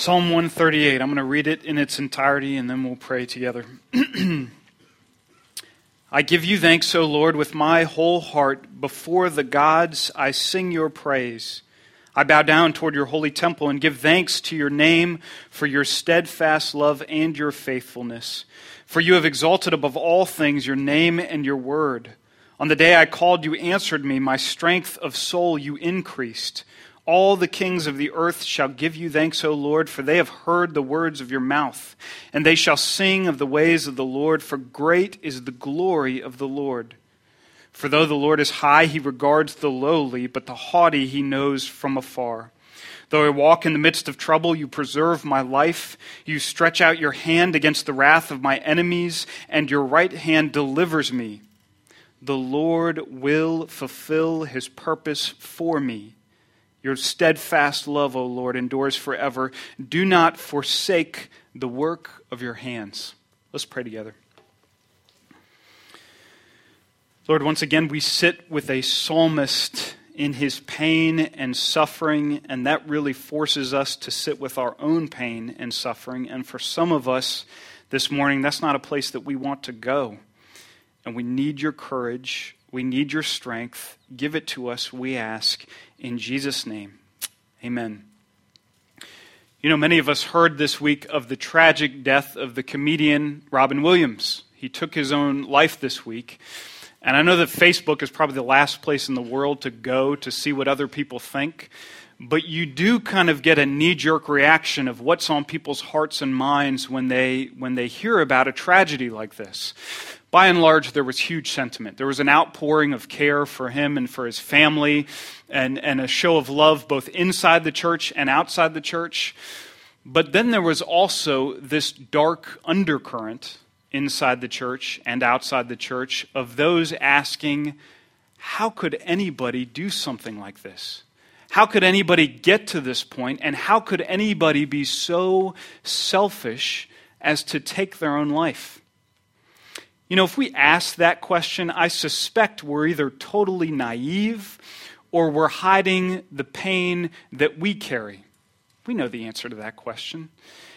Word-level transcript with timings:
Psalm 0.00 0.30
138. 0.30 1.02
I'm 1.02 1.08
going 1.08 1.18
to 1.18 1.24
read 1.24 1.46
it 1.46 1.62
in 1.62 1.76
its 1.76 1.98
entirety 1.98 2.56
and 2.56 2.70
then 2.70 2.82
we'll 2.84 2.96
pray 2.96 3.26
together. 3.26 3.66
I 6.10 6.22
give 6.22 6.42
you 6.42 6.58
thanks, 6.58 6.94
O 6.94 7.04
Lord, 7.04 7.36
with 7.36 7.54
my 7.54 7.84
whole 7.84 8.22
heart. 8.22 8.80
Before 8.80 9.28
the 9.28 9.44
gods, 9.44 10.10
I 10.16 10.30
sing 10.30 10.72
your 10.72 10.88
praise. 10.88 11.60
I 12.16 12.24
bow 12.24 12.40
down 12.40 12.72
toward 12.72 12.94
your 12.94 13.04
holy 13.04 13.30
temple 13.30 13.68
and 13.68 13.78
give 13.78 13.98
thanks 13.98 14.40
to 14.40 14.56
your 14.56 14.70
name 14.70 15.18
for 15.50 15.66
your 15.66 15.84
steadfast 15.84 16.74
love 16.74 17.02
and 17.06 17.36
your 17.36 17.52
faithfulness. 17.52 18.46
For 18.86 19.02
you 19.02 19.12
have 19.12 19.26
exalted 19.26 19.74
above 19.74 19.98
all 19.98 20.24
things 20.24 20.66
your 20.66 20.76
name 20.76 21.20
and 21.20 21.44
your 21.44 21.58
word. 21.58 22.12
On 22.58 22.68
the 22.68 22.76
day 22.76 22.96
I 22.96 23.04
called, 23.04 23.44
you 23.44 23.54
answered 23.56 24.06
me. 24.06 24.18
My 24.18 24.38
strength 24.38 24.96
of 24.96 25.14
soul 25.14 25.58
you 25.58 25.76
increased. 25.76 26.64
All 27.06 27.36
the 27.36 27.48
kings 27.48 27.86
of 27.86 27.96
the 27.96 28.10
earth 28.12 28.42
shall 28.42 28.68
give 28.68 28.94
you 28.94 29.10
thanks, 29.10 29.42
O 29.42 29.52
Lord, 29.52 29.88
for 29.88 30.02
they 30.02 30.18
have 30.18 30.28
heard 30.28 30.74
the 30.74 30.82
words 30.82 31.20
of 31.20 31.30
your 31.30 31.40
mouth, 31.40 31.96
and 32.32 32.44
they 32.44 32.54
shall 32.54 32.76
sing 32.76 33.26
of 33.26 33.38
the 33.38 33.46
ways 33.46 33.86
of 33.86 33.96
the 33.96 34.04
Lord, 34.04 34.42
for 34.42 34.56
great 34.56 35.18
is 35.22 35.44
the 35.44 35.50
glory 35.50 36.20
of 36.22 36.38
the 36.38 36.48
Lord. 36.48 36.96
For 37.72 37.88
though 37.88 38.06
the 38.06 38.14
Lord 38.14 38.40
is 38.40 38.50
high, 38.50 38.86
he 38.86 38.98
regards 38.98 39.56
the 39.56 39.70
lowly, 39.70 40.26
but 40.26 40.46
the 40.46 40.54
haughty 40.54 41.06
he 41.06 41.22
knows 41.22 41.66
from 41.66 41.96
afar. 41.96 42.52
Though 43.08 43.26
I 43.26 43.30
walk 43.30 43.66
in 43.66 43.72
the 43.72 43.78
midst 43.78 44.08
of 44.08 44.16
trouble, 44.16 44.54
you 44.54 44.68
preserve 44.68 45.24
my 45.24 45.40
life. 45.40 45.96
You 46.24 46.38
stretch 46.38 46.80
out 46.80 46.98
your 46.98 47.12
hand 47.12 47.56
against 47.56 47.86
the 47.86 47.92
wrath 47.92 48.30
of 48.30 48.42
my 48.42 48.58
enemies, 48.58 49.26
and 49.48 49.70
your 49.70 49.82
right 49.82 50.12
hand 50.12 50.52
delivers 50.52 51.12
me. 51.12 51.42
The 52.22 52.36
Lord 52.36 53.00
will 53.08 53.66
fulfill 53.66 54.44
his 54.44 54.68
purpose 54.68 55.26
for 55.26 55.80
me. 55.80 56.14
Your 56.82 56.96
steadfast 56.96 57.86
love, 57.86 58.16
O 58.16 58.24
Lord, 58.24 58.56
endures 58.56 58.96
forever. 58.96 59.52
Do 59.86 60.04
not 60.04 60.38
forsake 60.38 61.30
the 61.54 61.68
work 61.68 62.24
of 62.30 62.40
your 62.40 62.54
hands. 62.54 63.14
Let's 63.52 63.64
pray 63.64 63.82
together. 63.82 64.14
Lord, 67.28 67.42
once 67.42 67.62
again, 67.62 67.88
we 67.88 68.00
sit 68.00 68.50
with 68.50 68.70
a 68.70 68.82
psalmist 68.82 69.94
in 70.14 70.32
his 70.32 70.60
pain 70.60 71.20
and 71.20 71.56
suffering, 71.56 72.40
and 72.48 72.66
that 72.66 72.88
really 72.88 73.12
forces 73.12 73.72
us 73.72 73.94
to 73.96 74.10
sit 74.10 74.40
with 74.40 74.58
our 74.58 74.74
own 74.78 75.08
pain 75.08 75.54
and 75.58 75.72
suffering. 75.72 76.28
And 76.28 76.46
for 76.46 76.58
some 76.58 76.92
of 76.92 77.08
us 77.08 77.44
this 77.90 78.10
morning, 78.10 78.42
that's 78.42 78.60
not 78.60 78.76
a 78.76 78.80
place 78.80 79.10
that 79.10 79.20
we 79.20 79.36
want 79.36 79.62
to 79.64 79.72
go. 79.72 80.18
And 81.04 81.14
we 81.14 81.22
need 81.22 81.60
your 81.60 81.72
courage. 81.72 82.56
We 82.72 82.82
need 82.82 83.12
your 83.12 83.22
strength. 83.22 83.96
Give 84.14 84.34
it 84.34 84.46
to 84.48 84.68
us, 84.68 84.92
we 84.92 85.16
ask. 85.16 85.64
In 86.00 86.16
Jesus' 86.16 86.64
name, 86.64 86.98
amen. 87.62 88.04
You 89.60 89.68
know, 89.68 89.76
many 89.76 89.98
of 89.98 90.08
us 90.08 90.22
heard 90.22 90.56
this 90.56 90.80
week 90.80 91.04
of 91.10 91.28
the 91.28 91.36
tragic 91.36 92.02
death 92.02 92.36
of 92.36 92.54
the 92.54 92.62
comedian 92.62 93.42
Robin 93.50 93.82
Williams. 93.82 94.44
He 94.54 94.70
took 94.70 94.94
his 94.94 95.12
own 95.12 95.42
life 95.42 95.78
this 95.78 96.06
week. 96.06 96.40
And 97.02 97.18
I 97.18 97.22
know 97.22 97.36
that 97.36 97.48
Facebook 97.48 98.02
is 98.02 98.10
probably 98.10 98.36
the 98.36 98.42
last 98.42 98.80
place 98.80 99.10
in 99.10 99.14
the 99.14 99.20
world 99.20 99.60
to 99.60 99.70
go 99.70 100.16
to 100.16 100.30
see 100.30 100.54
what 100.54 100.68
other 100.68 100.88
people 100.88 101.18
think. 101.18 101.68
But 102.18 102.44
you 102.44 102.64
do 102.64 102.98
kind 102.98 103.28
of 103.28 103.42
get 103.42 103.58
a 103.58 103.66
knee 103.66 103.94
jerk 103.94 104.26
reaction 104.26 104.88
of 104.88 105.02
what's 105.02 105.28
on 105.28 105.44
people's 105.44 105.82
hearts 105.82 106.22
and 106.22 106.34
minds 106.34 106.88
when 106.88 107.08
they, 107.08 107.50
when 107.58 107.74
they 107.74 107.88
hear 107.88 108.20
about 108.20 108.48
a 108.48 108.52
tragedy 108.52 109.10
like 109.10 109.36
this 109.36 109.74
by 110.30 110.46
and 110.46 110.62
large, 110.62 110.92
there 110.92 111.04
was 111.04 111.18
huge 111.18 111.50
sentiment. 111.50 111.96
There 111.96 112.06
was 112.06 112.20
an 112.20 112.28
outpouring 112.28 112.92
of 112.92 113.08
care 113.08 113.46
for 113.46 113.70
him 113.70 113.96
and 113.96 114.08
for 114.08 114.26
his 114.26 114.38
family, 114.38 115.06
and, 115.48 115.78
and 115.78 116.00
a 116.00 116.06
show 116.06 116.36
of 116.36 116.48
love 116.48 116.86
both 116.86 117.08
inside 117.08 117.64
the 117.64 117.72
church 117.72 118.12
and 118.14 118.30
outside 118.30 118.74
the 118.74 118.80
church. 118.80 119.34
But 120.06 120.32
then 120.32 120.50
there 120.50 120.62
was 120.62 120.82
also 120.82 121.54
this 121.54 121.90
dark 121.90 122.60
undercurrent 122.64 123.58
inside 123.92 124.40
the 124.40 124.48
church 124.48 125.00
and 125.04 125.22
outside 125.22 125.68
the 125.68 125.76
church 125.76 126.26
of 126.34 126.56
those 126.56 126.92
asking, 126.94 127.74
how 128.38 128.70
could 128.70 128.96
anybody 129.04 129.64
do 129.64 129.90
something 129.90 130.38
like 130.38 130.62
this? 130.62 131.02
How 131.50 131.66
could 131.66 131.82
anybody 131.82 132.28
get 132.28 132.68
to 132.68 132.80
this 132.80 133.02
point? 133.02 133.40
And 133.42 133.56
how 133.56 133.80
could 133.80 134.00
anybody 134.02 134.64
be 134.64 134.84
so 134.84 135.54
selfish 135.82 136.88
as 137.20 137.42
to 137.44 137.58
take 137.58 137.98
their 137.98 138.16
own 138.16 138.30
life? 138.30 138.80
You 140.10 140.16
know, 140.16 140.24
if 140.24 140.36
we 140.36 140.52
ask 140.54 140.96
that 140.96 141.20
question, 141.20 141.70
I 141.70 141.86
suspect 141.86 142.64
we're 142.64 142.88
either 142.88 143.10
totally 143.10 143.70
naive 143.70 144.58
or 145.12 145.30
we're 145.30 145.46
hiding 145.46 146.24
the 146.32 146.42
pain 146.42 147.10
that 147.30 147.60
we 147.60 147.76
carry. 147.76 148.24
We 148.88 148.94
know 148.94 149.06
the 149.06 149.26
answer 149.26 149.48
to 149.48 149.54
that 149.54 149.76
question. 149.76 150.30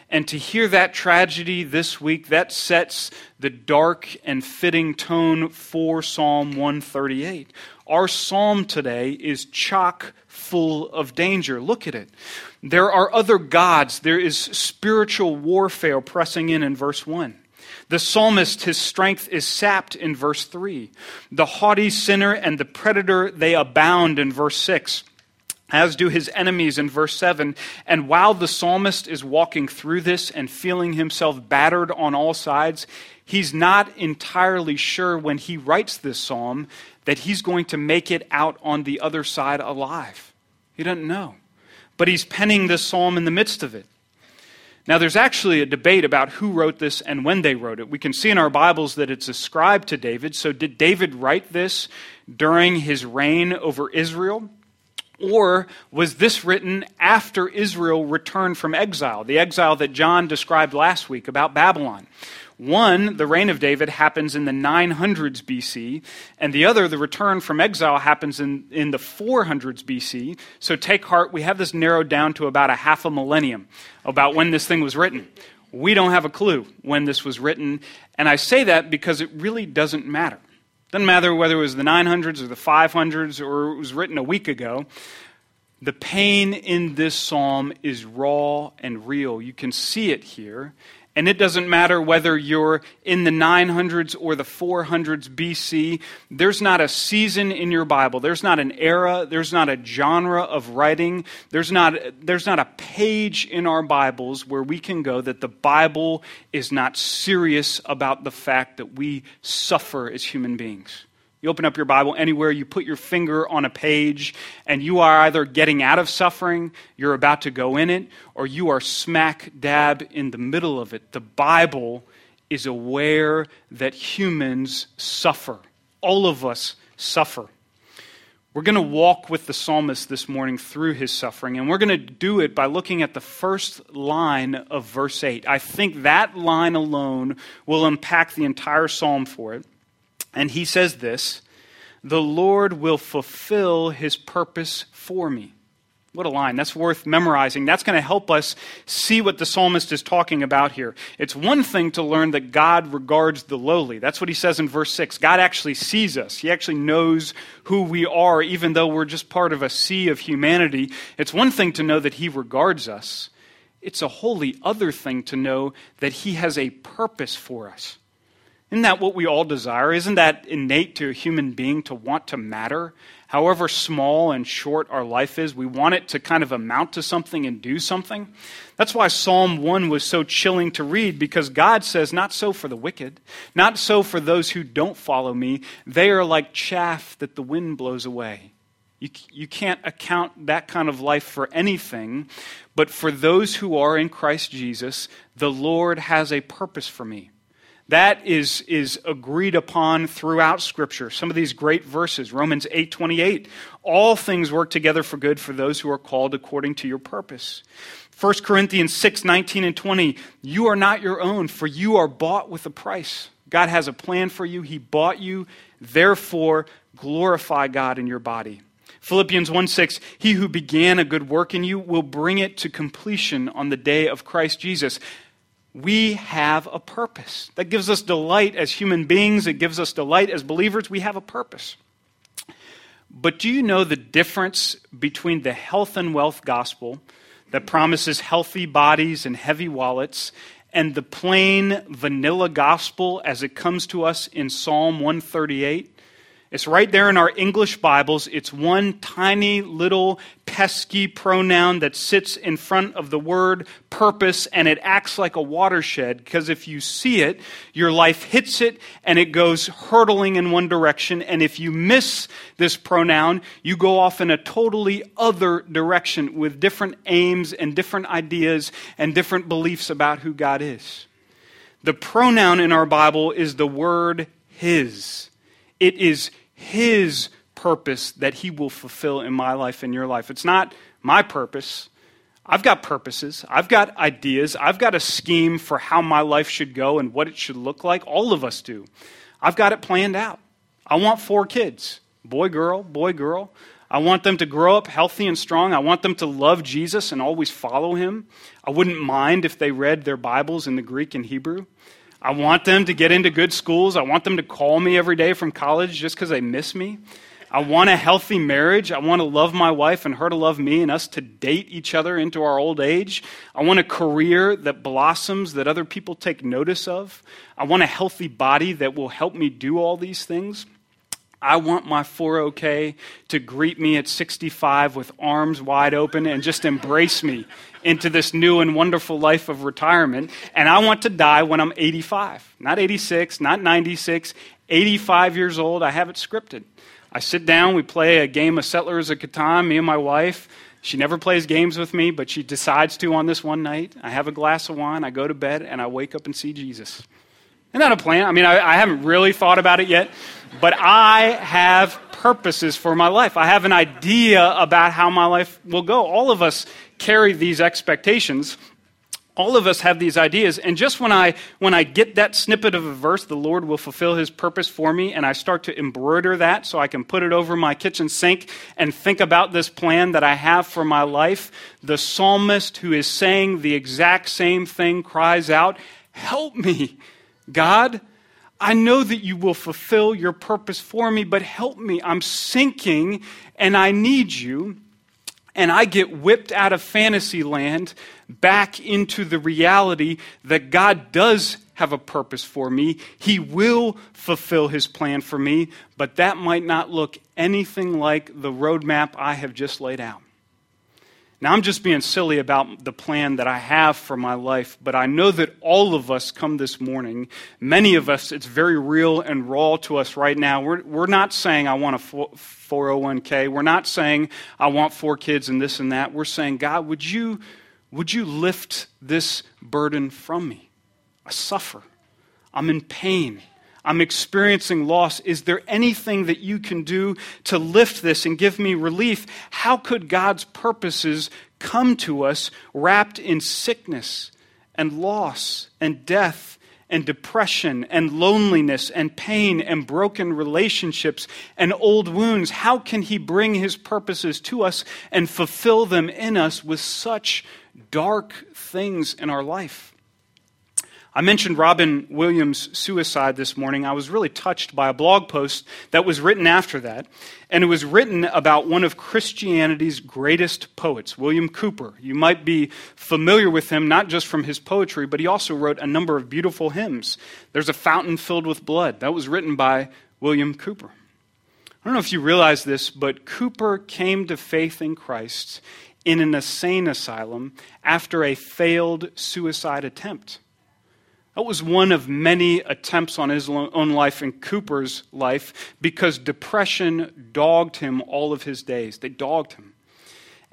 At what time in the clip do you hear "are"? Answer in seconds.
12.91-13.11, 114.99-115.19, 118.69-118.79, 158.05-158.43, 186.11-186.23, 193.77-193.97, 205.91-205.99, 210.65-210.75, 211.97-212.07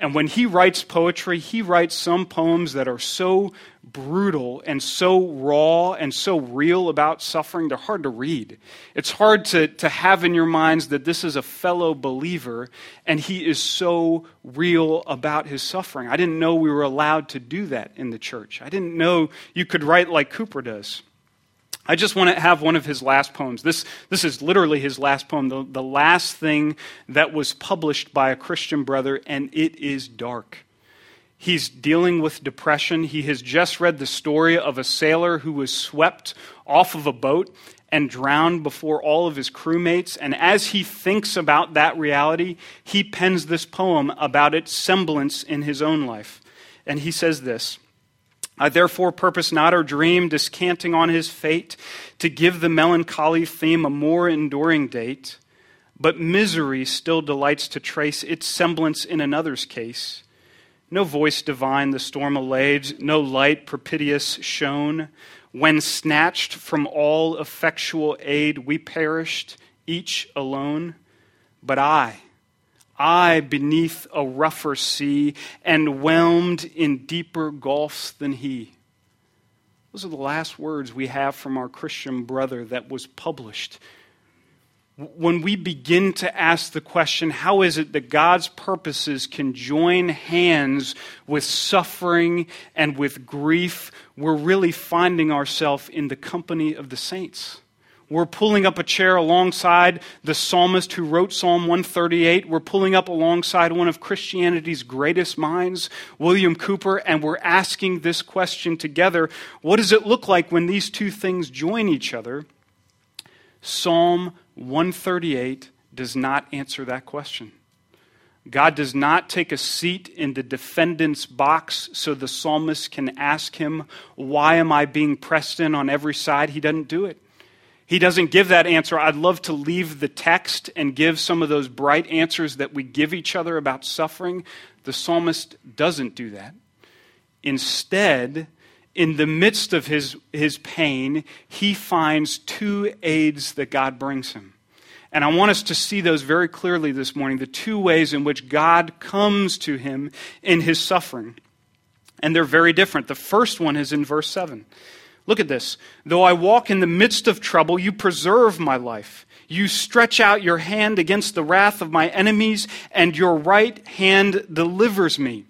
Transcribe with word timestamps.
And 0.00 0.14
when 0.14 0.26
he 0.26 0.46
writes 0.46 0.82
poetry, 0.82 1.38
he 1.38 1.60
writes 1.60 1.94
some 1.94 2.24
poems 2.24 2.72
that 2.72 2.88
are 2.88 2.98
so 2.98 3.52
brutal 3.84 4.62
and 4.66 4.82
so 4.82 5.28
raw 5.28 5.92
and 5.92 6.12
so 6.12 6.40
real 6.40 6.88
about 6.88 7.20
suffering, 7.20 7.68
they're 7.68 7.76
hard 7.76 8.04
to 8.04 8.08
read. 8.08 8.58
It's 8.94 9.10
hard 9.10 9.44
to, 9.46 9.68
to 9.68 9.88
have 9.88 10.24
in 10.24 10.34
your 10.34 10.46
minds 10.46 10.88
that 10.88 11.04
this 11.04 11.22
is 11.22 11.36
a 11.36 11.42
fellow 11.42 11.94
believer 11.94 12.70
and 13.06 13.20
he 13.20 13.46
is 13.46 13.62
so 13.62 14.26
real 14.42 15.02
about 15.06 15.46
his 15.46 15.62
suffering. 15.62 16.08
I 16.08 16.16
didn't 16.16 16.38
know 16.38 16.54
we 16.54 16.70
were 16.70 16.82
allowed 16.82 17.28
to 17.30 17.40
do 17.40 17.66
that 17.66 17.92
in 17.96 18.10
the 18.10 18.18
church. 18.18 18.62
I 18.62 18.70
didn't 18.70 18.96
know 18.96 19.28
you 19.54 19.66
could 19.66 19.84
write 19.84 20.08
like 20.08 20.32
Cowper 20.32 20.62
does. 20.62 21.02
I 21.86 21.96
just 21.96 22.14
want 22.14 22.34
to 22.34 22.40
have 22.40 22.62
one 22.62 22.76
of 22.76 22.86
his 22.86 23.02
last 23.02 23.34
poems. 23.34 23.62
This, 23.62 23.84
this 24.10 24.24
is 24.24 24.42
literally 24.42 24.80
his 24.80 24.98
last 24.98 25.28
poem, 25.28 25.48
the, 25.48 25.66
the 25.68 25.82
last 25.82 26.36
thing 26.36 26.76
that 27.08 27.32
was 27.32 27.54
published 27.54 28.12
by 28.12 28.30
a 28.30 28.36
Christian 28.36 28.84
brother, 28.84 29.20
and 29.26 29.48
it 29.52 29.76
is 29.76 30.06
dark. 30.06 30.58
He's 31.36 31.70
dealing 31.70 32.20
with 32.20 32.44
depression. 32.44 33.04
He 33.04 33.22
has 33.22 33.40
just 33.40 33.80
read 33.80 33.98
the 33.98 34.06
story 34.06 34.58
of 34.58 34.76
a 34.76 34.84
sailor 34.84 35.38
who 35.38 35.52
was 35.52 35.72
swept 35.72 36.34
off 36.66 36.94
of 36.94 37.06
a 37.06 37.14
boat 37.14 37.54
and 37.90 38.10
drowned 38.10 38.62
before 38.62 39.02
all 39.02 39.26
of 39.26 39.36
his 39.36 39.48
crewmates. 39.48 40.18
And 40.20 40.34
as 40.36 40.66
he 40.66 40.84
thinks 40.84 41.36
about 41.36 41.72
that 41.74 41.96
reality, 41.96 42.56
he 42.84 43.02
pens 43.02 43.46
this 43.46 43.64
poem 43.64 44.10
about 44.18 44.54
its 44.54 44.70
semblance 44.70 45.42
in 45.42 45.62
his 45.62 45.80
own 45.80 46.06
life. 46.06 46.42
And 46.86 47.00
he 47.00 47.10
says 47.10 47.40
this 47.40 47.78
I 48.60 48.68
therefore 48.68 49.10
purpose 49.10 49.50
not 49.50 49.72
or 49.72 49.82
dream, 49.82 50.28
descanting 50.28 50.94
on 50.94 51.08
his 51.08 51.30
fate, 51.30 51.78
to 52.18 52.28
give 52.28 52.60
the 52.60 52.68
melancholy 52.68 53.46
theme 53.46 53.86
a 53.86 53.90
more 53.90 54.28
enduring 54.28 54.88
date. 54.88 55.38
But 55.98 56.20
misery 56.20 56.84
still 56.84 57.22
delights 57.22 57.68
to 57.68 57.80
trace 57.80 58.22
its 58.22 58.46
semblance 58.46 59.06
in 59.06 59.22
another's 59.22 59.64
case. 59.64 60.24
No 60.90 61.04
voice 61.04 61.40
divine 61.40 61.90
the 61.90 61.98
storm 61.98 62.36
allayed, 62.36 63.00
no 63.00 63.18
light 63.18 63.64
propitious 63.64 64.34
shone. 64.42 65.08
When 65.52 65.80
snatched 65.80 66.52
from 66.52 66.86
all 66.86 67.38
effectual 67.38 68.18
aid, 68.20 68.58
we 68.58 68.76
perished, 68.76 69.56
each 69.86 70.28
alone. 70.36 70.96
But 71.62 71.78
I, 71.78 72.20
I 73.00 73.40
beneath 73.40 74.06
a 74.14 74.26
rougher 74.26 74.76
sea 74.76 75.32
and 75.64 76.02
whelmed 76.02 76.64
in 76.64 77.06
deeper 77.06 77.50
gulfs 77.50 78.12
than 78.12 78.32
he. 78.32 78.74
Those 79.90 80.04
are 80.04 80.08
the 80.08 80.16
last 80.16 80.58
words 80.58 80.92
we 80.92 81.06
have 81.06 81.34
from 81.34 81.56
our 81.56 81.70
Christian 81.70 82.24
brother 82.24 82.62
that 82.66 82.90
was 82.90 83.06
published. 83.06 83.78
When 84.96 85.40
we 85.40 85.56
begin 85.56 86.12
to 86.14 86.38
ask 86.38 86.72
the 86.72 86.82
question, 86.82 87.30
how 87.30 87.62
is 87.62 87.78
it 87.78 87.94
that 87.94 88.10
God's 88.10 88.48
purposes 88.48 89.26
can 89.26 89.54
join 89.54 90.10
hands 90.10 90.94
with 91.26 91.42
suffering 91.42 92.48
and 92.76 92.98
with 92.98 93.24
grief, 93.24 93.90
we're 94.14 94.36
really 94.36 94.72
finding 94.72 95.32
ourselves 95.32 95.88
in 95.88 96.08
the 96.08 96.16
company 96.16 96.74
of 96.74 96.90
the 96.90 96.98
saints. 96.98 97.62
We're 98.10 98.26
pulling 98.26 98.66
up 98.66 98.76
a 98.76 98.82
chair 98.82 99.14
alongside 99.14 100.02
the 100.24 100.34
psalmist 100.34 100.94
who 100.94 101.04
wrote 101.04 101.32
Psalm 101.32 101.68
138. 101.68 102.48
We're 102.48 102.58
pulling 102.58 102.96
up 102.96 103.08
alongside 103.08 103.70
one 103.70 103.86
of 103.86 104.00
Christianity's 104.00 104.82
greatest 104.82 105.38
minds, 105.38 105.88
William 106.18 106.56
Cowper, 106.56 107.00
and 107.06 107.22
we're 107.22 107.38
asking 107.38 108.00
this 108.00 108.20
question 108.20 108.76
together 108.76 109.30
What 109.62 109.76
does 109.76 109.92
it 109.92 110.06
look 110.06 110.26
like 110.26 110.50
when 110.50 110.66
these 110.66 110.90
two 110.90 111.12
things 111.12 111.50
join 111.50 111.88
each 111.88 112.12
other? 112.12 112.46
Psalm 113.62 114.34
138 114.56 115.70
does 115.94 116.16
not 116.16 116.48
answer 116.52 116.84
that 116.84 117.06
question. 117.06 117.52
God 118.48 118.74
does 118.74 118.92
not 118.92 119.28
take 119.28 119.52
a 119.52 119.56
seat 119.56 120.08
in 120.08 120.34
the 120.34 120.42
defendant's 120.42 121.26
box 121.26 121.90
so 121.92 122.14
the 122.14 122.26
psalmist 122.26 122.90
can 122.90 123.16
ask 123.16 123.56
him, 123.56 123.84
Why 124.16 124.56
am 124.56 124.72
I 124.72 124.84
being 124.84 125.16
pressed 125.16 125.60
in 125.60 125.76
on 125.76 125.88
every 125.88 126.14
side? 126.14 126.50
He 126.50 126.60
doesn't 126.60 126.88
do 126.88 127.04
it. 127.04 127.22
He 127.90 127.98
doesn't 127.98 128.30
give 128.30 128.46
that 128.48 128.68
answer. 128.68 129.00
I'd 129.00 129.16
love 129.16 129.42
to 129.42 129.52
leave 129.52 129.98
the 129.98 130.06
text 130.06 130.70
and 130.76 130.94
give 130.94 131.18
some 131.18 131.42
of 131.42 131.48
those 131.48 131.66
bright 131.66 132.06
answers 132.06 132.58
that 132.58 132.72
we 132.72 132.84
give 132.84 133.12
each 133.12 133.34
other 133.34 133.56
about 133.56 133.84
suffering. 133.84 134.44
The 134.84 134.92
psalmist 134.92 135.56
doesn't 135.74 136.14
do 136.14 136.30
that. 136.30 136.54
Instead, 137.42 138.46
in 138.94 139.16
the 139.16 139.26
midst 139.26 139.72
of 139.72 139.88
his, 139.88 140.16
his 140.32 140.56
pain, 140.58 141.24
he 141.48 141.74
finds 141.74 142.38
two 142.38 142.94
aids 143.02 143.54
that 143.54 143.72
God 143.72 143.98
brings 143.98 144.34
him. 144.34 144.54
And 145.10 145.24
I 145.24 145.34
want 145.34 145.50
us 145.50 145.64
to 145.64 145.74
see 145.74 146.00
those 146.00 146.22
very 146.22 146.46
clearly 146.46 146.92
this 146.92 147.16
morning 147.16 147.38
the 147.38 147.46
two 147.48 147.76
ways 147.76 148.14
in 148.14 148.22
which 148.22 148.48
God 148.48 149.00
comes 149.00 149.58
to 149.58 149.74
him 149.74 150.12
in 150.44 150.60
his 150.60 150.78
suffering. 150.78 151.40
And 152.20 152.36
they're 152.36 152.44
very 152.44 152.72
different. 152.72 153.08
The 153.08 153.16
first 153.16 153.58
one 153.58 153.76
is 153.76 153.92
in 153.92 154.04
verse 154.04 154.28
7. 154.28 154.64
Look 155.30 155.38
at 155.38 155.46
this. 155.46 155.76
Though 156.04 156.24
I 156.24 156.32
walk 156.32 156.72
in 156.72 156.80
the 156.80 156.88
midst 156.88 157.28
of 157.28 157.40
trouble, 157.40 157.78
you 157.78 157.92
preserve 157.92 158.58
my 158.58 158.74
life. 158.74 159.24
You 159.46 159.68
stretch 159.68 160.18
out 160.18 160.42
your 160.42 160.58
hand 160.58 160.98
against 160.98 161.36
the 161.36 161.44
wrath 161.44 161.80
of 161.80 161.92
my 161.92 162.08
enemies, 162.08 162.66
and 162.90 163.16
your 163.16 163.36
right 163.36 163.86
hand 163.86 164.44
delivers 164.52 165.20
me. 165.20 165.44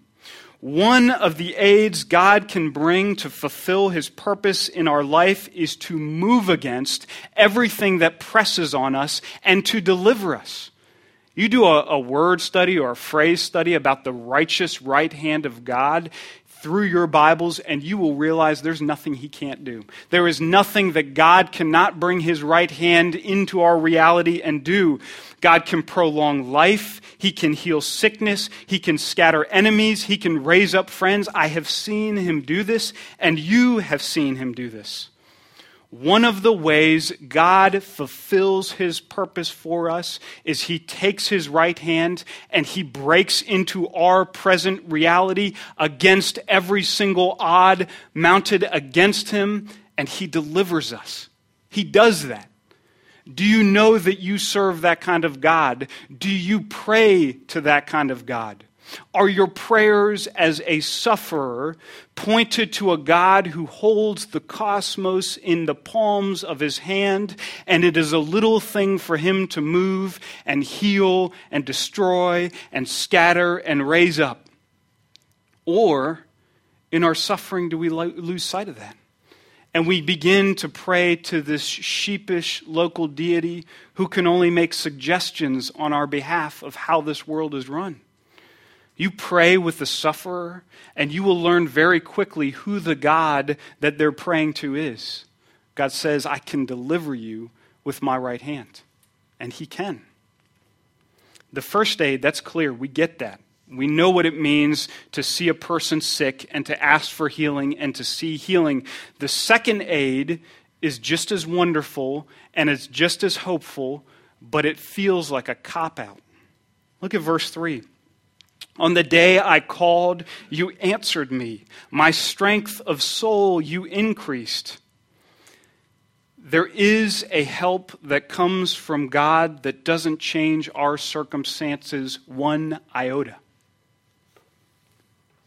One 0.61 1.09
of 1.09 1.39
the 1.39 1.57
aids 1.57 2.05
God 2.05 2.47
can 2.47 2.73
bring 2.73 3.17
to 3.17 3.31
fulfill 3.31 3.89
his 3.89 4.11
purpose 4.11 4.69
in 4.69 4.87
our 4.87 5.03
life 5.03 5.49
is 5.55 5.77
to 5.77 5.97
move 5.97 6.51
against 6.51 7.07
everything 7.35 8.01
that 8.01 8.21
presses 8.21 8.75
on 8.75 8.95
us 8.95 9.23
and 9.43 9.65
to 9.65 9.81
deliver 9.81 10.37
us. 10.37 10.71
You 11.35 11.49
do 11.49 11.65
a, 11.65 11.85
a, 11.85 11.99
word 11.99 12.43
study 12.43 12.79
or 12.79 12.91
a 12.91 12.97
phrase 12.97 13.41
study 13.41 13.73
about 13.73 14.05
the 14.05 14.13
righteous 14.13 14.83
right 14.83 15.13
hand 15.13 15.47
of 15.47 15.65
God, 15.65 16.11
through 16.63 16.85
your 16.85 17.07
Bibles, 17.07 17.59
and 17.59 17.83
you 17.83 17.97
will 17.97 18.15
realize 18.15 18.63
there's 18.63 18.83
nothing 18.83 19.15
He 19.15 19.29
can't 19.29 19.65
do. 19.65 19.85
There 20.11 20.29
is 20.29 20.41
nothing 20.41 20.93
that 20.93 21.15
God 21.15 21.53
cannot 21.53 21.99
bring 21.99 22.21
His 22.21 22.43
right 22.43 22.71
hand 22.71 23.15
into 23.15 23.63
our 23.63 23.79
reality 23.79 24.41
and 24.43 24.63
do. 24.63 25.01
God 25.41 25.65
can 25.65 25.83
prolong 25.83 26.53
life, 26.53 27.01
He 27.19 27.33
can 27.33 27.53
heal 27.53 27.81
sickness, 27.81 28.51
He 28.67 28.79
can 28.79 28.99
scatter 28.99 29.45
enemies, 29.47 30.05
He 30.05 30.17
can 30.17 30.45
raise 30.45 30.75
up 30.75 30.91
friends. 30.91 31.29
I 31.35 31.49
have 31.49 31.69
seen 31.69 32.17
Him 32.17 32.43
do 32.43 32.63
this, 32.63 32.93
and 33.19 33.39
you 33.39 33.79
have 33.79 34.03
seen 34.03 34.37
Him 34.37 34.53
do 34.53 34.69
this. 34.69 35.09
One 35.91 36.25
of 36.25 36.43
the 36.43 36.53
ways 36.53 37.13
God 37.29 37.83
fulfills 37.83 38.73
his 38.73 39.01
purpose 39.01 39.51
for 39.51 39.91
us 39.91 40.21
is 40.45 40.63
he 40.63 40.79
takes 40.79 41.29
his 41.29 41.49
right 41.49 41.77
hand 41.77 42.23
and 42.49 42.65
he 42.65 42.85
breaks 42.85 43.43
into 43.43 43.89
our 43.89 44.25
present 44.25 44.83
reality 44.87 45.55
against 45.77 46.39
every 46.47 46.85
single 46.85 47.35
odd 47.41 47.89
mounted 48.15 48.65
against 48.71 49.31
him, 49.31 49.69
and 49.99 50.09
he 50.09 50.29
delivers 50.29 50.93
us. 50.93 51.29
He 51.69 51.83
does 51.83 52.29
that. 52.29 52.49
Do 53.33 53.45
you 53.45 53.65
know 53.65 53.99
that 53.99 54.21
you 54.21 54.39
serve 54.39 54.83
that 54.83 55.01
kind 55.01 55.25
of 55.25 55.41
God? 55.41 55.89
Do 56.17 56.31
you 56.31 56.63
pray 56.63 57.33
to 57.49 57.61
that 57.63 57.89
kind 57.89 58.13
of 58.13 58.27
God? 58.27 58.65
Are 59.15 59.29
your 59.29 59.47
prayers 59.47 60.27
as 60.29 60.63
a 60.67 60.81
sufferer 60.81 61.77
pointed 62.15 62.73
to 62.75 62.93
a 62.93 62.99
God 62.99 63.49
who 63.49 63.67
holds 63.67 64.27
the 64.27 64.41
cosmos 64.41 65.37
in 65.37 65.67
the 65.67 65.75
palms 65.75 66.45
of 66.45 66.61
his 66.61 66.79
hand, 66.79 67.37
and 67.67 67.85
it 67.85 67.97
is 67.97 68.13
a 68.13 68.19
little 68.19 68.61
thing 68.61 68.99
for 68.99 69.17
him 69.17 69.49
to 69.49 69.61
move 69.61 70.21
and 70.45 70.63
heal 70.63 71.33
and 71.51 71.65
destroy 71.65 72.51
and 72.73 72.89
scatter 72.89 73.59
and 73.59 73.89
raise 73.89 74.21
up? 74.21 74.47
Or 75.65 76.21
in 76.91 77.05
our 77.05 77.15
suffering, 77.15 77.69
do 77.69 77.79
we 77.79 77.89
lose 77.89 78.45
sight 78.45 78.69
of 78.69 78.77
that? 78.79 78.97
and 79.73 79.87
we 79.87 80.01
begin 80.01 80.55
to 80.57 80.69
pray 80.69 81.17
to 81.17 81.41
this 81.41 81.63
sheepish 81.63 82.63
local 82.67 83.07
deity 83.07 83.65
who 83.95 84.09
can 84.09 84.27
only 84.27 84.51
make 84.51 84.75
suggestions 84.75 85.71
on 85.77 85.93
our 85.93 86.07
behalf 86.07 86.63
of 86.63 86.75
how 86.75 87.01
this 87.01 87.27
world 87.27 87.55
is 87.55 87.69
run. 87.69 88.01
You 89.01 89.11
pray 89.11 89.57
with 89.57 89.79
the 89.79 89.87
sufferer, 89.87 90.63
and 90.95 91.11
you 91.11 91.23
will 91.23 91.41
learn 91.41 91.67
very 91.67 92.01
quickly 92.01 92.51
who 92.51 92.79
the 92.79 92.95
God 92.95 93.57
that 93.81 93.97
they're 93.97 94.13
praying 94.13 94.53
to 94.55 94.77
is. 94.77 95.25
God 95.75 95.91
says, 95.91 96.27
I 96.27 96.37
can 96.37 96.67
deliver 96.67 97.15
you 97.15 97.51
with 97.83 98.03
my 98.03 98.19
right 98.19 98.43
hand. 98.43 98.83
And 99.39 99.55
He 99.55 99.65
can. 99.65 100.03
The 101.51 101.63
first 101.63 102.03
aid, 102.03 102.21
that's 102.21 102.43
clear. 102.43 102.75
We 102.75 102.89
get 102.89 103.21
that. 103.21 103.41
We 103.71 103.87
know 103.87 104.11
what 104.11 104.27
it 104.27 104.39
means 104.39 104.87
to 105.13 105.23
see 105.23 105.49
a 105.49 105.55
person 105.55 106.03
sick 106.03 106.47
and 106.51 106.67
to 106.67 106.83
ask 106.83 107.11
for 107.11 107.31
healing 107.31 107.79
and 107.79 107.95
to 107.95 108.05
see 108.05 108.37
healing. 108.37 108.85
The 109.19 109.29
second 109.29 109.81
aid 109.81 110.43
is 110.83 110.99
just 110.99 111.33
as 111.33 111.47
wonderful 111.47 112.29
and 112.53 112.69
it's 112.69 112.87
just 112.87 113.25
as 113.25 113.39
hopeful, 113.39 114.05
but 114.43 114.67
it 114.67 114.79
feels 114.79 115.31
like 115.31 115.49
a 115.49 115.55
cop 115.55 115.99
out. 115.99 116.19
Look 117.01 117.15
at 117.15 117.23
verse 117.23 117.49
3. 117.49 117.85
On 118.79 118.95
the 118.95 119.03
day 119.03 119.39
I 119.39 119.61
called, 119.61 120.25
you 120.49 120.71
answered 120.81 121.31
me. 121.31 121.65
My 121.91 122.11
strength 122.11 122.81
of 122.87 123.03
soul 123.03 123.61
you 123.61 123.85
increased. 123.85 124.79
There 126.39 126.67
is 126.67 127.25
a 127.31 127.45
help 127.45 127.93
that 128.03 128.29
comes 128.29 128.75
from 128.75 129.09
God 129.09 129.63
that 129.63 129.85
doesn't 129.85 130.19
change 130.19 130.69
our 130.75 130.97
circumstances 130.97 132.19
one 132.27 132.81
iota. 132.95 133.37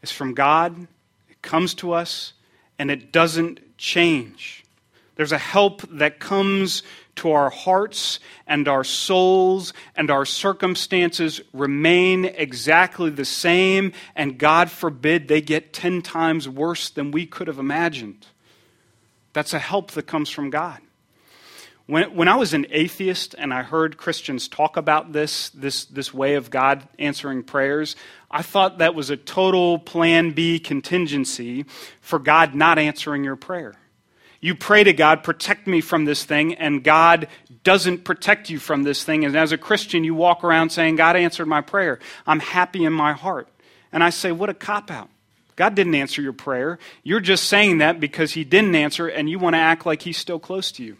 It's 0.01 0.11
from 0.11 0.33
God, 0.33 0.87
it 1.29 1.41
comes 1.41 1.73
to 1.75 1.93
us, 1.93 2.33
and 2.77 2.91
it 2.91 3.11
doesn't 3.11 3.77
change. 3.77 4.63
There's 5.15 5.31
a 5.31 5.37
help 5.37 5.81
that 5.89 6.19
comes 6.19 6.83
to 7.17 7.31
our 7.31 7.49
hearts 7.49 8.19
and 8.47 8.67
our 8.67 8.83
souls, 8.83 9.73
and 9.95 10.09
our 10.09 10.25
circumstances 10.25 11.41
remain 11.53 12.25
exactly 12.25 13.09
the 13.09 13.25
same, 13.25 13.93
and 14.15 14.37
God 14.37 14.69
forbid 14.71 15.27
they 15.27 15.41
get 15.41 15.73
10 15.73 16.01
times 16.01 16.49
worse 16.49 16.89
than 16.89 17.11
we 17.11 17.25
could 17.25 17.47
have 17.47 17.59
imagined. 17.59 18.27
That's 19.33 19.53
a 19.53 19.59
help 19.59 19.91
that 19.91 20.07
comes 20.07 20.29
from 20.29 20.49
God. 20.49 20.79
When, 21.85 22.15
when 22.15 22.27
I 22.29 22.35
was 22.37 22.53
an 22.53 22.65
atheist 22.69 23.35
and 23.37 23.53
I 23.53 23.61
heard 23.61 23.97
Christians 23.97 24.47
talk 24.47 24.77
about 24.77 25.11
this, 25.11 25.49
this, 25.49 25.83
this 25.85 26.13
way 26.13 26.35
of 26.35 26.49
God 26.49 26.87
answering 26.97 27.43
prayers, 27.43 27.97
I 28.31 28.41
thought 28.41 28.77
that 28.77 28.95
was 28.95 29.09
a 29.09 29.17
total 29.17 29.79
plan 29.79 30.31
B 30.31 30.59
contingency 30.59 31.65
for 31.99 32.19
God 32.19 32.55
not 32.55 32.79
answering 32.79 33.25
your 33.25 33.35
prayer. 33.35 33.75
You 34.43 34.55
pray 34.55 34.83
to 34.83 34.91
God, 34.91 35.23
protect 35.23 35.67
me 35.67 35.79
from 35.79 36.03
this 36.03 36.25
thing, 36.25 36.55
and 36.55 36.83
God 36.83 37.29
doesn't 37.63 38.03
protect 38.03 38.49
you 38.49 38.59
from 38.59 38.83
this 38.83 39.05
thing. 39.05 39.23
And 39.23 39.37
as 39.37 39.53
a 39.53 39.57
Christian, 39.57 40.03
you 40.03 40.13
walk 40.13 40.43
around 40.43 40.71
saying, 40.71 40.97
God 40.97 41.15
answered 41.15 41.45
my 41.45 41.61
prayer. 41.61 41.97
I'm 42.27 42.41
happy 42.41 42.83
in 42.83 42.91
my 42.91 43.13
heart. 43.13 43.47
And 43.93 44.03
I 44.03 44.09
say, 44.09 44.33
what 44.33 44.49
a 44.49 44.53
cop 44.53 44.91
out. 44.91 45.07
God 45.55 45.75
didn't 45.75 45.95
answer 45.95 46.21
your 46.21 46.33
prayer. 46.33 46.77
You're 47.03 47.21
just 47.21 47.45
saying 47.45 47.77
that 47.77 48.01
because 48.01 48.33
He 48.33 48.43
didn't 48.43 48.75
answer, 48.75 49.07
and 49.07 49.29
you 49.29 49.39
want 49.39 49.53
to 49.53 49.59
act 49.59 49.85
like 49.85 50.01
He's 50.01 50.17
still 50.17 50.39
close 50.39 50.73
to 50.73 50.83
you. 50.83 50.97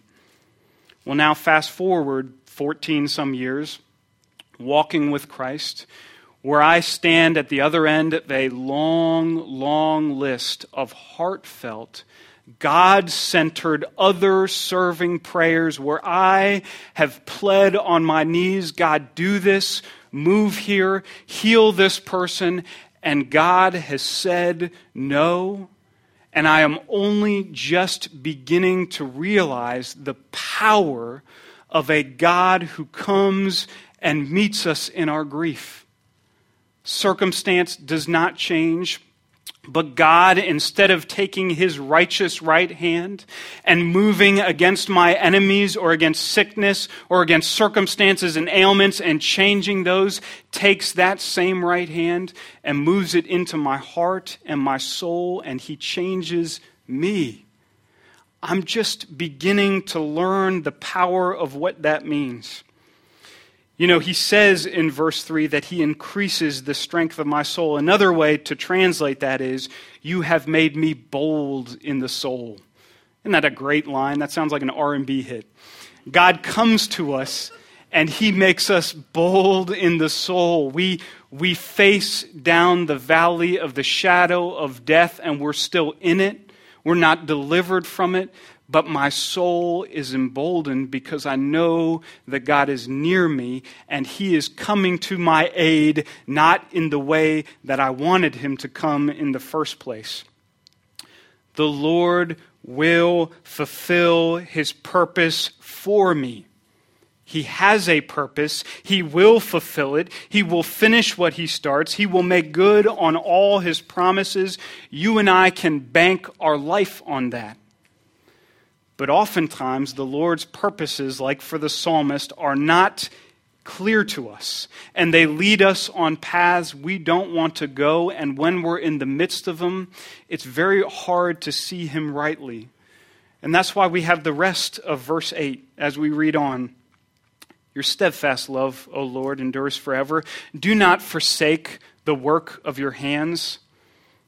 Well, 1.04 1.16
now 1.16 1.34
fast 1.34 1.70
forward 1.70 2.32
14 2.46 3.10
some 3.10 3.34
years, 3.34 3.80
walking 4.58 5.12
with 5.12 5.28
Christ, 5.28 5.86
where 6.44 6.62
I 6.62 6.80
stand 6.80 7.36
at 7.36 7.50
the 7.50 7.60
other 7.60 7.88
end 7.88 8.14
of 8.14 8.32
a 8.32 8.48
long, 8.48 9.36
long 9.36 10.18
list 10.18 10.66
of 10.72 10.94
heartfelt, 10.94 12.06
God 12.60 13.10
centered, 13.10 13.86
other 13.98 14.48
serving 14.48 15.20
prayers 15.20 15.80
where 15.80 16.06
I 16.06 16.64
have 16.94 17.26
pled 17.26 17.76
on 17.76 18.04
my 18.04 18.24
knees 18.24 18.72
God, 18.72 19.16
do 19.16 19.40
this, 19.40 19.82
move 20.12 20.58
here, 20.58 21.04
heal 21.26 21.72
this 21.72 22.00
person, 22.00 22.64
and 23.02 23.32
God 23.32 23.74
has 23.74 24.02
said 24.02 24.72
no 24.94 25.70
and 26.34 26.48
I 26.48 26.62
am 26.62 26.80
only 26.90 27.48
just 27.52 28.24
beginning 28.24 28.88
to 28.90 29.06
realize 29.06 29.94
the 29.94 30.16
power 30.32 31.24
of 31.70 31.90
a 31.90 32.04
God 32.04 32.64
who 32.64 32.86
comes 32.86 33.68
and 34.00 34.30
meets 34.30 34.66
us 34.66 34.90
in 34.90 35.10
our 35.10 35.24
grief. 35.24 35.86
Circumstance 36.84 37.76
does 37.76 38.08
not 38.08 38.36
change. 38.36 39.00
But 39.66 39.96
God, 39.96 40.38
instead 40.38 40.92
of 40.92 41.08
taking 41.08 41.52
his 41.52 41.80
righteous 41.80 42.42
right 42.42 42.70
hand 42.70 43.24
and 43.64 43.88
moving 43.88 44.42
against 44.42 44.90
my 44.90 45.14
enemies 45.14 45.78
or 45.78 45.94
against 45.94 46.32
sickness 46.32 46.90
or 47.08 47.22
against 47.22 47.52
circumstances 47.52 48.36
and 48.36 48.50
ailments 48.50 49.00
and 49.00 49.22
changing 49.22 49.86
those, 49.86 50.20
takes 50.52 50.92
that 50.94 51.22
same 51.22 51.64
right 51.64 51.88
hand 51.88 52.34
and 52.62 52.78
moves 52.78 53.16
it 53.16 53.26
into 53.26 53.56
my 53.56 53.78
heart 53.78 54.38
and 54.46 54.60
my 54.60 54.78
soul, 54.78 55.40
and 55.46 55.62
he 55.62 55.78
changes 55.78 56.60
me. 56.86 57.46
I'm 58.42 58.64
just 58.64 59.18
beginning 59.18 59.84
to 59.84 60.02
learn 60.02 60.64
the 60.64 60.74
power 60.74 61.34
of 61.34 61.56
what 61.56 61.84
that 61.84 62.06
means. 62.06 62.66
You 63.76 63.88
know, 63.88 64.00
he 64.00 64.14
says 64.14 64.66
in 64.66 64.92
verse 64.92 65.24
3 65.24 65.48
that 65.48 65.66
he 65.66 65.82
increases 65.82 66.64
the 66.64 66.76
strength 66.76 67.18
of 67.18 67.26
my 67.26 67.42
soul. 67.42 67.78
Another 67.78 68.14
way 68.14 68.38
to 68.38 68.56
translate 68.56 69.20
that 69.22 69.42
is, 69.42 69.68
You 70.02 70.22
have 70.22 70.48
made 70.48 70.76
me 70.76 70.94
bold 70.94 71.78
in 71.82 72.00
the 72.00 72.10
soul. 72.10 72.60
Isn't 73.24 73.32
that 73.32 73.46
a 73.46 73.50
great 73.50 73.88
line? 73.88 74.20
That 74.20 74.32
sounds 74.32 74.52
like 74.52 74.62
an 74.62 74.70
R&B 74.70 75.22
hit. 75.22 75.50
God 76.10 76.44
comes 76.44 76.88
to 76.90 77.14
us 77.14 77.52
and 77.92 78.10
he 78.10 78.32
makes 78.32 78.70
us 78.70 78.92
bold 78.92 79.72
in 79.72 79.98
the 79.98 80.10
soul. 80.10 80.70
We, 80.70 81.00
we 81.32 81.54
face 81.54 82.24
down 82.24 82.88
the 82.88 82.98
valley 82.98 83.60
of 83.60 83.76
the 83.76 83.84
shadow 83.84 84.54
of 84.54 84.84
death 84.84 85.20
and 85.24 85.40
we're 85.40 85.54
still 85.54 85.94
in 86.02 86.20
it. 86.20 86.52
We're 86.84 86.96
not 86.96 87.26
delivered 87.26 87.88
from 87.88 88.14
it 88.14 88.34
but 88.74 88.88
my 88.88 89.08
soul 89.08 89.84
is 89.84 90.16
emboldened 90.16 90.90
because 90.90 91.28
I 91.28 91.36
know 91.36 92.02
that 92.28 92.40
God 92.40 92.70
is 92.70 92.88
near 92.88 93.30
me 93.30 93.62
and 93.88 94.08
He 94.08 94.36
is 94.36 94.50
coming 94.50 94.98
to 95.00 95.20
my 95.20 95.52
aid, 95.54 96.08
not 96.26 96.66
in 96.72 96.90
the 96.90 96.98
way 96.98 97.46
that 97.64 97.80
I 97.80 97.92
wanted 97.92 98.34
Him 98.34 98.58
to 98.58 98.68
come 98.68 99.12
in 99.12 99.32
the 99.32 99.40
first 99.40 99.78
place. 99.78 100.24
The 101.54 101.68
Lord 101.68 102.38
will 102.64 103.32
fulfill 103.44 104.38
His 104.38 104.74
purpose 104.74 105.52
for 105.60 106.16
me. 106.16 106.48
He 107.24 107.44
has 107.44 107.88
a 107.88 108.02
purpose. 108.02 108.64
He 108.82 109.04
will 109.04 109.40
fulfill 109.40 109.96
it. 109.96 110.12
He 110.30 110.42
will 110.42 110.64
finish 110.64 111.16
what 111.16 111.36
he 111.36 111.48
starts. 111.48 111.94
He 111.94 112.06
will 112.06 112.22
make 112.22 112.52
good 112.52 112.86
on 112.86 113.16
all 113.16 113.60
his 113.60 113.82
promises. 113.82 114.58
You 114.90 115.18
and 115.20 115.30
I 115.30 115.50
can 115.50 115.80
bank 115.80 116.28
our 116.40 116.58
life 116.58 117.02
on 117.06 117.30
that. 117.30 117.58
But 118.98 119.10
oftentimes, 119.10 119.94
the 119.94 120.06
Lord's 120.06 120.46
purposes, 120.46 121.20
like 121.20 121.42
for 121.42 121.58
the 121.58 121.70
psalmist, 121.70 122.32
are 122.38 122.56
not 122.56 123.10
clear 123.64 124.04
to 124.04 124.30
us. 124.30 124.68
And 124.94 125.14
they 125.14 125.26
lead 125.26 125.62
us 125.62 125.90
on 125.90 126.18
paths 126.18 126.76
we 126.76 126.98
don't 126.98 127.34
want 127.34 127.56
to 127.58 127.68
go. 127.68 128.10
And 128.12 128.38
when 128.38 128.62
we're 128.62 128.78
in 128.78 129.00
the 129.00 129.06
midst 129.06 129.48
of 129.48 129.60
them, 129.60 129.92
it's 130.30 130.44
very 130.44 130.84
hard 130.84 131.42
to 131.42 131.52
see 131.52 131.88
Him 131.88 132.14
rightly. 132.14 132.70
And 133.42 133.54
that's 133.54 133.76
why 133.76 133.88
we 133.88 134.04
have 134.04 134.24
the 134.24 134.34
rest 134.34 134.80
of 134.80 135.00
verse 135.02 135.34
8 135.36 135.68
as 135.78 135.98
we 135.98 136.10
read 136.10 136.36
on. 136.36 136.76
Your 137.74 137.84
steadfast 137.84 138.50
love, 138.50 138.88
O 138.94 139.04
Lord, 139.04 139.40
endures 139.40 139.76
forever. 139.76 140.24
Do 140.58 140.76
not 140.76 141.02
forsake 141.02 141.80
the 142.06 142.16
work 142.16 142.62
of 142.64 142.78
your 142.78 142.92
hands. 142.92 143.60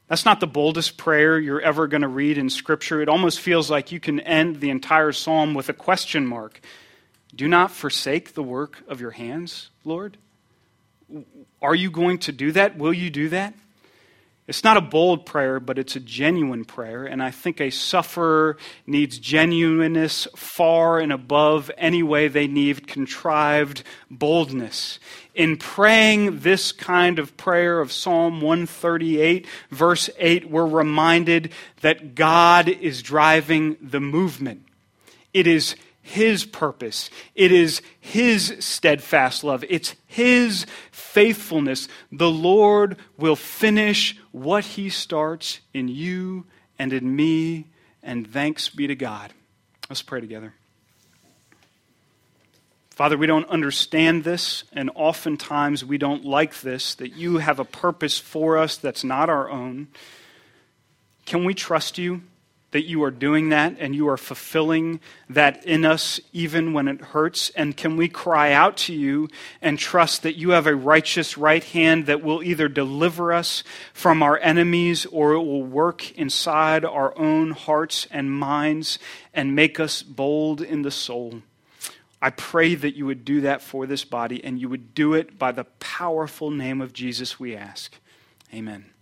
That's 0.08 0.24
not 0.24 0.40
the 0.40 0.46
boldest 0.46 0.96
prayer 0.96 1.38
you're 1.38 1.60
ever 1.60 1.88
going 1.88 2.02
to 2.02 2.08
read 2.08 2.38
in 2.38 2.48
Scripture. 2.48 3.02
It 3.02 3.08
almost 3.08 3.40
feels 3.40 3.70
like 3.70 3.90
you 3.90 3.98
can 3.98 4.20
end 4.20 4.60
the 4.60 4.70
entire 4.70 5.12
psalm 5.12 5.54
with 5.54 5.68
a 5.68 5.72
question 5.72 6.26
mark. 6.26 6.60
Do 7.34 7.48
not 7.48 7.70
forsake 7.70 8.34
the 8.34 8.42
work 8.42 8.82
of 8.88 9.00
your 9.00 9.10
hands, 9.10 9.70
Lord. 9.84 10.16
Are 11.60 11.74
you 11.74 11.90
going 11.90 12.18
to 12.18 12.32
do 12.32 12.52
that? 12.52 12.78
Will 12.78 12.94
you 12.94 13.10
do 13.10 13.28
that? 13.30 13.54
It's 14.48 14.62
not 14.62 14.76
a 14.76 14.80
bold 14.80 15.26
prayer, 15.26 15.58
but 15.58 15.76
it's 15.76 15.96
a 15.96 16.00
genuine 16.00 16.64
prayer. 16.64 17.04
And 17.04 17.20
I 17.20 17.32
think 17.32 17.60
a 17.60 17.70
sufferer 17.70 18.56
needs 18.86 19.18
genuineness 19.18 20.28
far 20.36 21.00
and 21.00 21.12
above 21.12 21.70
any 21.76 22.02
way 22.04 22.28
they 22.28 22.46
need 22.46 22.86
contrived 22.86 23.82
boldness. 24.08 25.00
In 25.34 25.56
praying 25.56 26.40
this 26.40 26.70
kind 26.70 27.18
of 27.18 27.36
prayer 27.36 27.80
of 27.80 27.90
Psalm 27.90 28.40
138, 28.40 29.46
verse 29.70 30.10
8, 30.16 30.48
we're 30.48 30.64
reminded 30.64 31.52
that 31.80 32.14
God 32.14 32.68
is 32.68 33.02
driving 33.02 33.76
the 33.80 34.00
movement. 34.00 34.64
It 35.34 35.48
is 35.48 35.74
his 36.06 36.44
purpose. 36.44 37.10
It 37.34 37.50
is 37.50 37.82
His 37.98 38.54
steadfast 38.60 39.42
love. 39.42 39.64
It's 39.68 39.96
His 40.06 40.64
faithfulness. 40.92 41.88
The 42.12 42.30
Lord 42.30 42.96
will 43.18 43.34
finish 43.34 44.16
what 44.30 44.64
He 44.64 44.88
starts 44.88 45.58
in 45.74 45.88
you 45.88 46.46
and 46.78 46.92
in 46.92 47.16
me 47.16 47.66
and 48.04 48.24
thanks 48.32 48.68
be 48.68 48.86
to 48.86 48.94
God. 48.94 49.32
Let's 49.90 50.00
pray 50.00 50.20
together. 50.20 50.54
Father, 52.90 53.18
we 53.18 53.26
don't 53.26 53.48
understand 53.48 54.22
this, 54.22 54.62
and 54.72 54.90
oftentimes 54.94 55.84
we 55.84 55.98
don't 55.98 56.24
like 56.24 56.60
this, 56.60 56.94
that 56.94 57.16
you 57.16 57.38
have 57.38 57.58
a 57.58 57.64
purpose 57.64 58.16
for 58.16 58.58
us 58.58 58.76
that's 58.76 59.02
not 59.02 59.28
our 59.28 59.50
own. 59.50 59.88
Can 61.24 61.44
we 61.44 61.52
trust 61.52 61.98
you 61.98 62.22
that 62.76 62.84
you 62.84 63.02
are 63.02 63.10
doing 63.10 63.48
that 63.48 63.74
and 63.78 63.94
you 63.94 64.06
are 64.06 64.18
fulfilling 64.18 65.00
that 65.30 65.64
in 65.64 65.82
us 65.82 66.20
even 66.34 66.74
when 66.74 66.88
it 66.88 67.00
hurts? 67.00 67.48
And 67.56 67.74
can 67.74 67.96
we 67.96 68.06
cry 68.06 68.52
out 68.52 68.76
to 68.76 68.92
you 68.92 69.30
and 69.62 69.78
trust 69.78 70.22
that 70.24 70.36
you 70.36 70.50
have 70.50 70.66
a 70.66 70.76
righteous 70.76 71.38
right 71.38 71.64
hand 71.64 72.04
that 72.04 72.22
will 72.22 72.42
either 72.42 72.68
deliver 72.68 73.32
us 73.32 73.64
from 73.94 74.22
our 74.22 74.38
enemies 74.40 75.06
or 75.06 75.32
it 75.32 75.42
will 75.42 75.62
work 75.62 76.12
inside 76.18 76.84
our 76.84 77.16
own 77.18 77.52
hearts 77.52 78.06
and 78.10 78.30
minds 78.30 78.98
and 79.32 79.56
make 79.56 79.80
us 79.80 80.02
bold 80.02 80.60
in 80.60 80.82
the 80.82 80.90
soul? 80.90 81.40
I 82.20 82.28
pray 82.28 82.74
that 82.74 82.94
you 82.94 83.06
would 83.06 83.24
do 83.24 83.40
that 83.40 83.62
for 83.62 83.86
this 83.86 84.04
body 84.04 84.44
and 84.44 84.60
you 84.60 84.68
would 84.68 84.92
do 84.92 85.14
it 85.14 85.38
by 85.38 85.50
the 85.50 85.64
powerful 85.80 86.50
name 86.50 86.82
of 86.82 86.92
Jesus, 86.92 87.40
we 87.40 87.56
ask. 87.56 87.94
Amen. 88.52 88.95